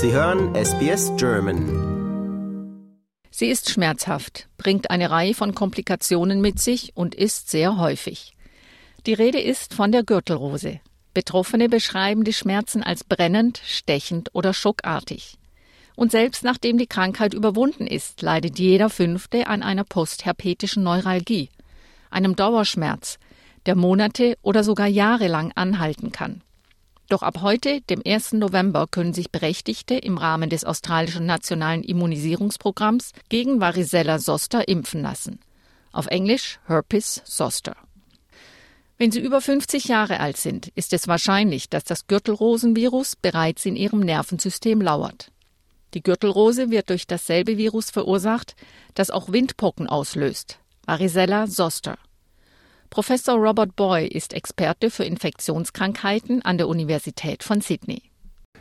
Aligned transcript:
Sie 0.00 0.12
hören 0.12 0.54
SBS 0.54 1.10
German. 1.16 2.86
Sie 3.32 3.46
ist 3.46 3.68
schmerzhaft, 3.68 4.48
bringt 4.56 4.92
eine 4.92 5.10
Reihe 5.10 5.34
von 5.34 5.56
Komplikationen 5.56 6.40
mit 6.40 6.60
sich 6.60 6.92
und 6.94 7.16
ist 7.16 7.50
sehr 7.50 7.78
häufig. 7.78 8.36
Die 9.06 9.14
Rede 9.14 9.40
ist 9.40 9.74
von 9.74 9.90
der 9.90 10.04
Gürtelrose. 10.04 10.78
Betroffene 11.14 11.68
beschreiben 11.68 12.22
die 12.22 12.32
Schmerzen 12.32 12.84
als 12.84 13.02
brennend, 13.02 13.60
stechend 13.66 14.30
oder 14.34 14.54
schockartig. 14.54 15.36
Und 15.96 16.12
selbst 16.12 16.44
nachdem 16.44 16.78
die 16.78 16.86
Krankheit 16.86 17.34
überwunden 17.34 17.88
ist, 17.88 18.22
leidet 18.22 18.60
jeder 18.60 18.90
Fünfte 18.90 19.48
an 19.48 19.64
einer 19.64 19.82
postherpetischen 19.82 20.84
Neuralgie, 20.84 21.48
einem 22.08 22.36
Dauerschmerz, 22.36 23.18
der 23.66 23.74
Monate 23.74 24.38
oder 24.42 24.62
sogar 24.62 24.86
jahrelang 24.86 25.50
anhalten 25.56 26.12
kann. 26.12 26.44
Doch 27.08 27.22
ab 27.22 27.40
heute, 27.40 27.80
dem 27.80 28.02
1. 28.04 28.34
November, 28.34 28.86
können 28.86 29.14
sich 29.14 29.30
Berechtigte 29.30 29.94
im 29.94 30.18
Rahmen 30.18 30.50
des 30.50 30.64
australischen 30.64 31.24
nationalen 31.24 31.82
Immunisierungsprogramms 31.82 33.12
gegen 33.30 33.60
Varicella 33.60 34.18
Zoster 34.18 34.68
impfen 34.68 35.00
lassen. 35.00 35.40
Auf 35.90 36.06
Englisch 36.08 36.60
Herpes 36.66 37.22
Zoster. 37.24 37.76
Wenn 38.98 39.10
Sie 39.10 39.20
über 39.20 39.40
50 39.40 39.84
Jahre 39.84 40.20
alt 40.20 40.36
sind, 40.36 40.68
ist 40.74 40.92
es 40.92 41.08
wahrscheinlich, 41.08 41.70
dass 41.70 41.84
das 41.84 42.08
Gürtelrosenvirus 42.08 43.16
bereits 43.16 43.64
in 43.64 43.76
Ihrem 43.76 44.00
Nervensystem 44.00 44.82
lauert. 44.82 45.30
Die 45.94 46.02
Gürtelrose 46.02 46.70
wird 46.70 46.90
durch 46.90 47.06
dasselbe 47.06 47.56
Virus 47.56 47.90
verursacht, 47.90 48.54
das 48.94 49.10
auch 49.10 49.32
Windpocken 49.32 49.86
auslöst, 49.86 50.58
Varicella 50.84 51.46
Zoster. 51.46 51.96
Professor 52.90 53.34
Robert 53.34 53.76
Boy 53.76 54.06
ist 54.06 54.32
Experte 54.32 54.90
für 54.90 55.04
Infektionskrankheiten 55.04 56.42
an 56.42 56.56
der 56.56 56.68
Universität 56.68 57.42
von 57.42 57.60
Sydney. 57.60 58.02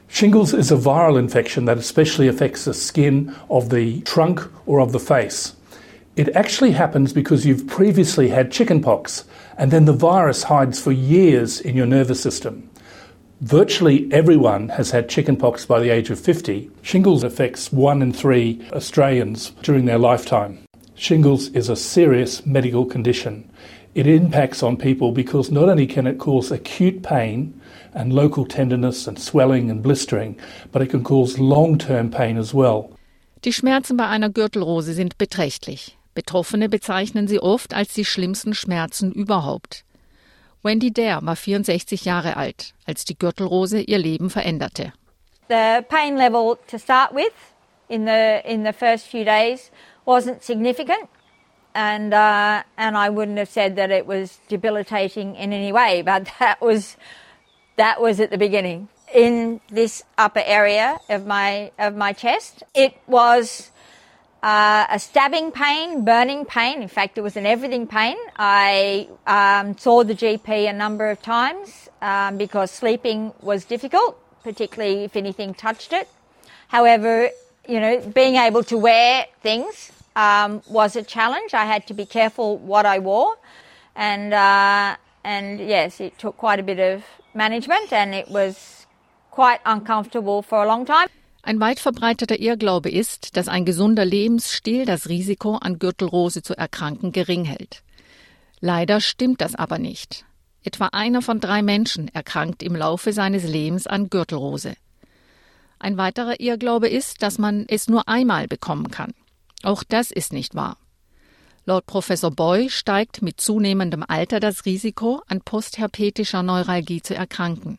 Shingles 0.10 0.54
is 0.54 0.72
a 0.72 0.76
viral 0.76 1.18
infection 1.18 1.66
that 1.66 1.78
especially 1.78 2.28
affects 2.28 2.66
the 2.66 2.74
skin 2.74 3.34
of 3.50 3.70
the 3.70 4.02
trunk 4.02 4.50
or 4.66 4.82
of 4.82 4.92
the 4.92 5.00
face. 5.00 5.56
It 6.16 6.36
actually 6.36 6.72
happens 6.72 7.14
because 7.14 7.46
you've 7.46 7.68
previously 7.68 8.30
had 8.30 8.52
chickenpox 8.52 9.26
and 9.58 9.72
then 9.72 9.86
the 9.86 9.94
virus 9.94 10.44
hides 10.44 10.80
for 10.80 10.92
years 10.92 11.62
in 11.62 11.76
your 11.76 11.88
nervous 11.88 12.22
system. 12.22 12.70
Virtually 13.42 14.08
everyone 14.12 14.70
has 14.70 14.92
had 14.92 15.10
chickenpox 15.10 15.66
by 15.66 15.80
the 15.80 15.90
age 15.90 16.10
of 16.10 16.20
50. 16.20 16.70
Shingles 16.82 17.24
affects 17.24 17.72
one 17.72 18.02
in 18.02 18.12
three 18.12 18.62
Australians 18.74 19.52
during 19.62 19.86
their 19.86 20.00
lifetime. 20.00 20.60
Shingles 20.96 21.50
is 21.50 21.70
a 21.70 21.76
serious 21.76 22.44
medical 22.46 22.84
condition. 22.84 23.48
It 23.98 24.06
impacts 24.06 24.62
on 24.62 24.78
people 24.78 25.12
because 25.12 25.52
not 25.52 25.70
only 25.70 25.88
can 25.88 26.06
it 26.06 26.20
cause 26.20 26.52
acute 26.52 27.02
pain 27.02 27.60
and 27.96 28.14
local 28.14 28.46
tenderness 28.46 29.08
and 29.08 29.18
swelling 29.18 29.72
and 29.72 29.82
blistering, 29.82 30.38
but 30.72 30.84
it 30.84 30.92
can 30.92 31.04
cause 31.04 31.40
long-term 31.40 32.12
pain 32.12 32.38
as 32.38 32.54
well. 32.54 32.92
Die 33.44 33.52
Schmerzen 33.52 33.98
bei 33.98 34.06
einer 34.06 34.30
Gürtelrose 34.30 34.94
sind 34.94 35.18
beträchtlich. 35.18 35.98
Betroffene 36.14 36.70
bezeichnen 36.70 37.28
sie 37.28 37.40
oft 37.40 37.74
als 37.74 37.96
die 37.96 38.06
schlimmsten 38.06 38.54
Schmerzen 38.54 39.12
überhaupt. 39.12 39.84
Wendy 40.62 40.94
Dare 40.94 41.26
war 41.26 41.36
64 41.36 42.06
Jahre 42.06 42.38
alt, 42.38 42.76
als 42.86 43.04
die 43.04 43.18
Gürtelrose 43.18 43.82
ihr 43.82 43.98
Leben 43.98 44.30
veränderte. 44.30 44.94
The 45.50 45.82
pain 45.90 46.18
level 46.18 46.58
to 46.70 46.78
start 46.78 47.16
with 47.16 47.34
in 47.90 48.06
the 48.06 48.42
in 48.46 48.64
the 48.64 48.74
first 48.74 49.08
few 49.08 49.24
days 49.24 49.72
wasn't 50.06 50.44
significant. 50.44 51.10
And 51.78 52.12
uh, 52.12 52.64
and 52.76 52.98
I 52.98 53.10
wouldn't 53.12 53.38
have 53.38 53.50
said 53.50 53.76
that 53.76 53.92
it 53.92 54.08
was 54.08 54.40
debilitating 54.50 55.36
in 55.36 55.54
any 55.54 55.72
way, 55.72 56.02
but 56.02 56.28
that 56.40 56.60
was 56.60 56.98
that 57.78 58.02
was 58.02 58.20
at 58.20 58.32
the 58.32 58.38
beginning. 58.38 58.90
In 59.14 59.62
this 59.70 60.04
upper 60.18 60.42
area 60.44 60.98
of 61.08 61.26
my 61.28 61.72
of 61.78 61.96
my 61.96 62.14
chest, 62.14 62.64
it 62.74 62.98
was 63.06 63.70
uh, 64.42 64.88
a 64.90 64.98
stabbing 64.98 65.52
pain, 65.52 66.04
burning 66.04 66.46
pain. 66.46 66.82
In 66.82 66.88
fact, 66.88 67.18
it 67.20 67.22
was 67.22 67.38
an 67.38 67.46
everything 67.46 67.86
pain. 67.86 68.18
I 68.36 69.08
um, 69.28 69.78
saw 69.78 70.04
the 70.04 70.16
GP 70.16 70.68
a 70.68 70.74
number 70.74 71.10
of 71.12 71.22
times 71.22 71.90
um, 72.02 72.38
because 72.38 72.72
sleeping 72.72 73.34
was 73.42 73.66
difficult, 73.66 74.20
particularly 74.44 75.04
if 75.04 75.16
anything 75.16 75.54
touched 75.54 75.94
it. 75.94 76.10
However, 76.70 77.30
you 77.70 77.80
know, 77.80 78.00
being 78.00 78.36
able 78.36 78.64
to 78.64 78.78
wear 78.78 79.28
things 79.42 79.92
um, 80.18 80.62
was 80.68 80.96
a 80.96 81.04
challenge. 81.04 81.54
I 81.54 81.66
had 81.66 81.86
to 81.88 81.94
be 81.94 82.06
careful 82.06 82.58
what 82.58 82.86
I 82.86 83.00
wore, 83.00 83.36
and 83.96 84.34
uh, 84.34 84.98
and 85.24 85.60
yes, 85.60 86.00
it 86.00 86.18
took 86.18 86.38
quite 86.38 86.60
a 86.60 86.64
bit 86.64 86.80
of 86.80 87.04
management, 87.34 87.94
and 87.94 88.14
it 88.14 88.28
was 88.30 88.88
quite 89.32 89.62
uncomfortable 89.66 90.42
for 90.42 90.64
a 90.64 90.66
long 90.66 90.86
time. 90.86 91.08
Ein 91.44 91.62
weit 91.62 91.80
verbreiteter 91.80 92.40
Irrglaube 92.40 92.90
ist, 92.90 93.38
dass 93.38 93.48
ein 93.48 93.64
gesunder 93.64 94.04
Lebensstil 94.04 94.86
das 94.86 95.08
Risiko, 95.08 95.56
an 95.56 95.80
Gürtelrose 95.80 96.42
zu 96.42 96.58
erkranken, 96.58 97.14
gering 97.14 97.46
hält. 97.46 97.84
Leider 98.60 99.00
stimmt 99.00 99.40
das 99.40 99.56
aber 99.56 99.78
nicht. 99.78 100.26
Etwa 100.64 100.88
einer 100.88 101.22
von 101.22 101.40
drei 101.40 101.62
Menschen 101.62 102.10
erkrankt 102.14 102.64
im 102.64 102.76
Laufe 102.76 103.14
seines 103.14 103.46
Lebens 103.46 103.88
an 103.88 104.10
Gürtelrose. 104.10 104.74
Ein 105.80 105.96
weiterer 105.96 106.42
Irrglaube 106.42 106.90
ist, 106.90 107.22
dass 107.22 107.38
man 107.38 107.66
es 107.70 107.88
nur 107.88 108.10
einmal 108.10 108.48
bekommen 108.48 108.90
kann. 108.92 109.14
Auch 109.68 109.84
das 109.84 110.12
ist 110.12 110.32
nicht 110.32 110.56
wahr. 110.56 110.78
Laut 111.66 111.86
Professor 111.88 112.32
Boy 112.32 112.70
steigt 112.70 113.22
mit 113.22 113.42
zunehmendem 113.42 114.02
Alter 114.08 114.40
das 114.40 114.64
Risiko, 114.64 115.22
an 115.28 115.42
postherpetischer 115.42 116.42
Neuralgie 116.42 117.02
zu 117.02 117.16
erkranken. 117.16 117.78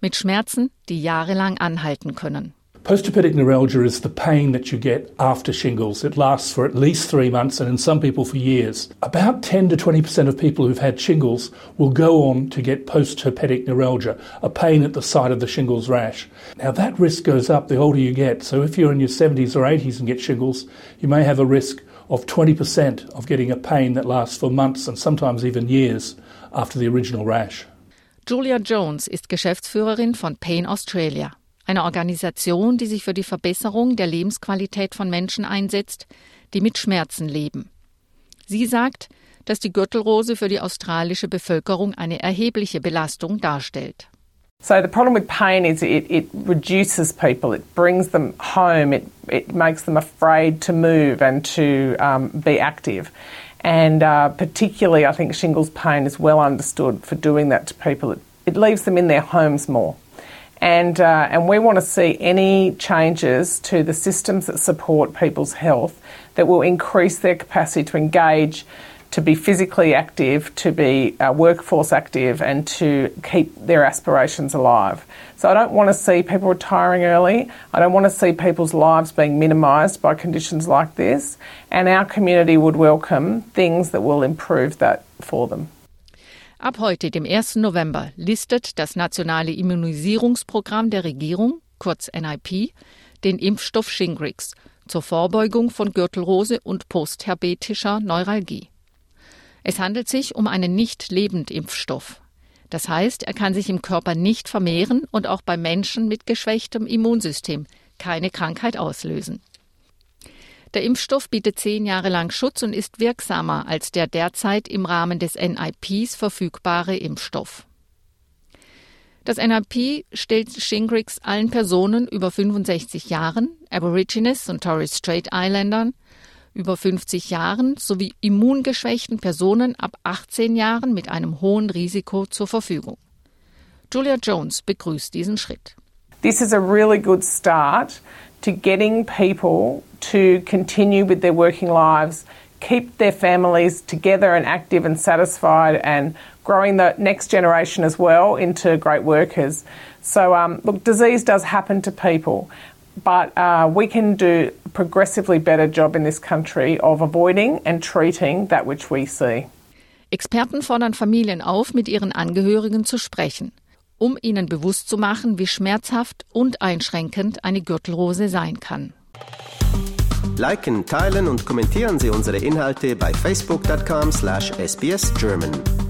Mit 0.00 0.16
Schmerzen, 0.16 0.72
die 0.88 1.00
jahrelang 1.00 1.58
anhalten 1.58 2.16
können. 2.16 2.54
Postherpetic 2.84 3.32
neuralgia 3.34 3.84
is 3.84 4.00
the 4.00 4.08
pain 4.08 4.50
that 4.50 4.72
you 4.72 4.78
get 4.78 5.14
after 5.20 5.52
shingles. 5.52 6.02
It 6.02 6.16
lasts 6.16 6.52
for 6.52 6.64
at 6.64 6.74
least 6.74 7.08
three 7.08 7.30
months 7.30 7.60
and 7.60 7.68
in 7.68 7.78
some 7.78 8.00
people 8.00 8.24
for 8.24 8.38
years. 8.38 8.88
About 9.02 9.40
10 9.44 9.68
to 9.68 9.76
20% 9.76 10.26
of 10.26 10.36
people 10.36 10.66
who've 10.66 10.78
had 10.78 10.98
shingles 10.98 11.52
will 11.78 11.90
go 11.90 12.28
on 12.28 12.50
to 12.50 12.60
get 12.60 12.88
postherpetic 12.88 13.68
neuralgia, 13.68 14.20
a 14.42 14.50
pain 14.50 14.82
at 14.82 14.94
the 14.94 15.00
site 15.00 15.30
of 15.30 15.38
the 15.38 15.46
shingles 15.46 15.88
rash. 15.88 16.28
Now 16.56 16.72
that 16.72 16.98
risk 16.98 17.22
goes 17.22 17.48
up 17.48 17.68
the 17.68 17.76
older 17.76 18.00
you 18.00 18.12
get. 18.12 18.42
So 18.42 18.62
if 18.62 18.76
you're 18.76 18.90
in 18.90 18.98
your 18.98 19.08
70s 19.08 19.54
or 19.54 19.60
80s 19.60 20.00
and 20.00 20.08
get 20.08 20.20
shingles, 20.20 20.66
you 20.98 21.06
may 21.06 21.22
have 21.22 21.38
a 21.38 21.46
risk 21.46 21.84
of 22.10 22.26
20% 22.26 23.08
of 23.10 23.28
getting 23.28 23.52
a 23.52 23.56
pain 23.56 23.92
that 23.92 24.06
lasts 24.06 24.36
for 24.36 24.50
months 24.50 24.88
and 24.88 24.98
sometimes 24.98 25.44
even 25.44 25.68
years 25.68 26.16
after 26.52 26.80
the 26.80 26.88
original 26.88 27.24
rash. 27.24 27.64
Julia 28.26 28.58
Jones 28.58 29.06
ist 29.06 29.28
Geschäftsführerin 29.28 30.16
von 30.16 30.34
Pain 30.34 30.66
Australia. 30.66 31.30
Eine 31.72 31.84
Organisation, 31.84 32.76
die 32.76 32.86
sich 32.86 33.02
für 33.02 33.14
die 33.14 33.22
Verbesserung 33.22 33.96
der 33.96 34.06
Lebensqualität 34.06 34.94
von 34.94 35.08
Menschen 35.08 35.44
einsetzt, 35.44 36.06
die 36.52 36.60
mit 36.60 36.76
Schmerzen 36.76 37.28
leben. 37.28 37.70
Sie 38.46 38.66
sagt, 38.66 39.08
dass 39.46 39.58
die 39.58 39.72
Gürtelrose 39.72 40.36
für 40.36 40.48
die 40.48 40.60
australische 40.60 41.28
Bevölkerung 41.28 41.94
eine 41.94 42.22
erhebliche 42.22 42.80
Belastung 42.80 43.38
darstellt. 43.38 44.08
So 44.62 44.80
the 44.80 44.86
problem 44.86 45.14
with 45.14 45.26
pain 45.26 45.64
is 45.64 45.82
it, 45.82 46.08
it 46.08 46.28
reduces 46.46 47.12
people, 47.12 47.52
it 47.52 47.74
brings 47.74 48.10
them 48.10 48.34
home, 48.38 48.92
it, 48.92 49.04
it 49.28 49.52
makes 49.52 49.84
them 49.84 49.96
afraid 49.96 50.60
to 50.60 50.72
move 50.72 51.20
and 51.20 51.44
to 51.56 51.96
um, 51.98 52.28
be 52.28 52.60
active. 52.60 53.10
And 53.64 54.02
uh, 54.02 54.28
particularly, 54.28 55.04
I 55.04 55.12
think 55.12 55.34
shingles 55.34 55.70
pain 55.70 56.06
is 56.06 56.18
well 56.18 56.38
understood 56.38 57.02
for 57.02 57.16
doing 57.16 57.48
that 57.48 57.66
to 57.68 57.74
people. 57.74 58.12
It, 58.12 58.20
it 58.46 58.56
leaves 58.56 58.82
them 58.82 58.98
in 58.98 59.08
their 59.08 59.20
homes 59.22 59.68
more. 59.68 59.96
And, 60.62 61.00
uh, 61.00 61.26
and 61.28 61.48
we 61.48 61.58
want 61.58 61.76
to 61.76 61.82
see 61.82 62.16
any 62.20 62.76
changes 62.76 63.58
to 63.60 63.82
the 63.82 63.92
systems 63.92 64.46
that 64.46 64.60
support 64.60 65.12
people's 65.12 65.54
health 65.54 66.00
that 66.36 66.46
will 66.46 66.62
increase 66.62 67.18
their 67.18 67.34
capacity 67.34 67.82
to 67.90 67.96
engage, 67.96 68.64
to 69.10 69.20
be 69.20 69.34
physically 69.34 69.92
active, 69.92 70.54
to 70.54 70.70
be 70.70 71.18
uh, 71.18 71.32
workforce 71.32 71.92
active, 71.92 72.40
and 72.40 72.64
to 72.68 73.12
keep 73.24 73.52
their 73.56 73.84
aspirations 73.84 74.54
alive. 74.54 75.04
So 75.36 75.50
I 75.50 75.54
don't 75.54 75.72
want 75.72 75.88
to 75.88 75.94
see 75.94 76.22
people 76.22 76.48
retiring 76.50 77.02
early. 77.02 77.50
I 77.74 77.80
don't 77.80 77.92
want 77.92 78.06
to 78.06 78.10
see 78.10 78.32
people's 78.32 78.72
lives 78.72 79.10
being 79.10 79.40
minimised 79.40 80.00
by 80.00 80.14
conditions 80.14 80.68
like 80.68 80.94
this. 80.94 81.38
And 81.72 81.88
our 81.88 82.04
community 82.04 82.56
would 82.56 82.76
welcome 82.76 83.42
things 83.42 83.90
that 83.90 84.02
will 84.02 84.22
improve 84.22 84.78
that 84.78 85.04
for 85.20 85.48
them. 85.48 85.70
Ab 86.62 86.78
heute, 86.78 87.10
dem 87.10 87.24
1. 87.24 87.56
November, 87.56 88.12
listet 88.14 88.78
das 88.78 88.94
Nationale 88.94 89.50
Immunisierungsprogramm 89.50 90.90
der 90.90 91.02
Regierung, 91.02 91.60
kurz 91.80 92.08
NIP, 92.14 92.72
den 93.24 93.40
Impfstoff 93.40 93.90
Shingrix 93.90 94.52
zur 94.86 95.02
Vorbeugung 95.02 95.70
von 95.70 95.92
Gürtelrose 95.92 96.60
und 96.60 96.88
postherpetischer 96.88 97.98
Neuralgie. 97.98 98.68
Es 99.64 99.80
handelt 99.80 100.08
sich 100.08 100.36
um 100.36 100.46
einen 100.46 100.76
Nicht-Lebend-Impfstoff. 100.76 102.20
Das 102.70 102.88
heißt, 102.88 103.24
er 103.24 103.34
kann 103.34 103.54
sich 103.54 103.68
im 103.68 103.82
Körper 103.82 104.14
nicht 104.14 104.48
vermehren 104.48 105.02
und 105.10 105.26
auch 105.26 105.42
bei 105.42 105.56
Menschen 105.56 106.06
mit 106.06 106.26
geschwächtem 106.26 106.86
Immunsystem 106.86 107.66
keine 107.98 108.30
Krankheit 108.30 108.76
auslösen. 108.76 109.42
Der 110.74 110.84
Impfstoff 110.84 111.28
bietet 111.28 111.58
zehn 111.58 111.84
Jahre 111.84 112.08
lang 112.08 112.30
Schutz 112.30 112.62
und 112.62 112.72
ist 112.72 112.98
wirksamer 112.98 113.66
als 113.68 113.92
der 113.92 114.06
derzeit 114.06 114.68
im 114.68 114.86
Rahmen 114.86 115.18
des 115.18 115.34
NIPs 115.34 116.16
verfügbare 116.16 116.96
Impfstoff. 116.96 117.66
Das 119.24 119.38
NRP 119.38 120.04
stellt 120.12 120.50
Shingrix 120.50 121.18
allen 121.22 121.50
Personen 121.50 122.08
über 122.08 122.30
65 122.30 123.10
Jahren, 123.10 123.50
Aborigines 123.70 124.48
und 124.48 124.64
Torres 124.64 124.96
Strait 124.96 125.28
Islandern, 125.32 125.94
über 126.54 126.76
50 126.76 127.30
Jahren 127.30 127.76
sowie 127.78 128.14
immungeschwächten 128.20 129.18
Personen 129.18 129.76
ab 129.76 129.96
18 130.02 130.56
Jahren 130.56 130.92
mit 130.92 131.08
einem 131.08 131.40
hohen 131.40 131.70
Risiko 131.70 132.26
zur 132.26 132.46
Verfügung. 132.46 132.98
Julia 133.92 134.16
Jones 134.22 134.62
begrüßt 134.62 135.14
diesen 135.14 135.38
Schritt. 135.38 135.76
This 136.22 136.40
is 136.40 136.52
a 136.52 136.58
really 136.58 136.98
good 136.98 137.24
start 137.24 138.00
to 138.42 138.52
getting 138.52 139.04
people 139.04 139.82
to 140.00 140.40
continue 140.42 141.04
with 141.04 141.20
their 141.20 141.32
working 141.32 141.70
lives, 141.70 142.24
keep 142.60 142.98
their 142.98 143.12
families 143.12 143.80
together 143.82 144.34
and 144.34 144.46
active 144.46 144.84
and 144.84 144.98
satisfied, 144.98 145.76
and 145.76 146.14
growing 146.44 146.76
the 146.76 146.94
next 146.98 147.28
generation 147.28 147.84
as 147.84 147.98
well 147.98 148.36
into 148.36 148.76
great 148.76 149.02
workers. 149.04 149.64
So, 150.00 150.34
um, 150.34 150.60
look, 150.64 150.82
disease 150.84 151.24
does 151.24 151.44
happen 151.44 151.82
to 151.82 151.92
people, 151.92 152.50
but 153.02 153.36
uh, 153.38 153.70
we 153.72 153.86
can 153.86 154.16
do 154.16 154.50
a 154.64 154.68
progressively 154.70 155.38
better 155.38 155.68
job 155.68 155.94
in 155.94 156.02
this 156.02 156.18
country 156.18 156.78
of 156.80 157.00
avoiding 157.00 157.60
and 157.64 157.82
treating 157.82 158.48
that 158.48 158.66
which 158.66 158.90
we 158.90 159.06
see. 159.06 159.46
Experten 160.10 160.60
fordern 160.60 160.92
Familien 160.92 161.40
auf, 161.40 161.72
mit 161.72 161.88
ihren 161.88 162.12
Angehörigen 162.12 162.84
zu 162.84 162.98
sprechen 162.98 163.52
um 164.02 164.18
ihnen 164.20 164.46
bewusst 164.46 164.88
zu 164.88 164.98
machen, 164.98 165.38
wie 165.38 165.46
schmerzhaft 165.46 166.26
und 166.32 166.60
einschränkend 166.60 167.44
eine 167.44 167.60
Gürtelrose 167.60 168.28
sein 168.28 168.58
kann. 168.58 168.94
Liken, 170.36 170.86
teilen 170.86 171.28
und 171.28 171.46
kommentieren 171.46 172.00
Sie 172.00 172.10
unsere 172.10 172.38
Inhalte 172.38 172.96
bei 172.96 173.14
facebook.com/sbsgerman. 173.14 175.81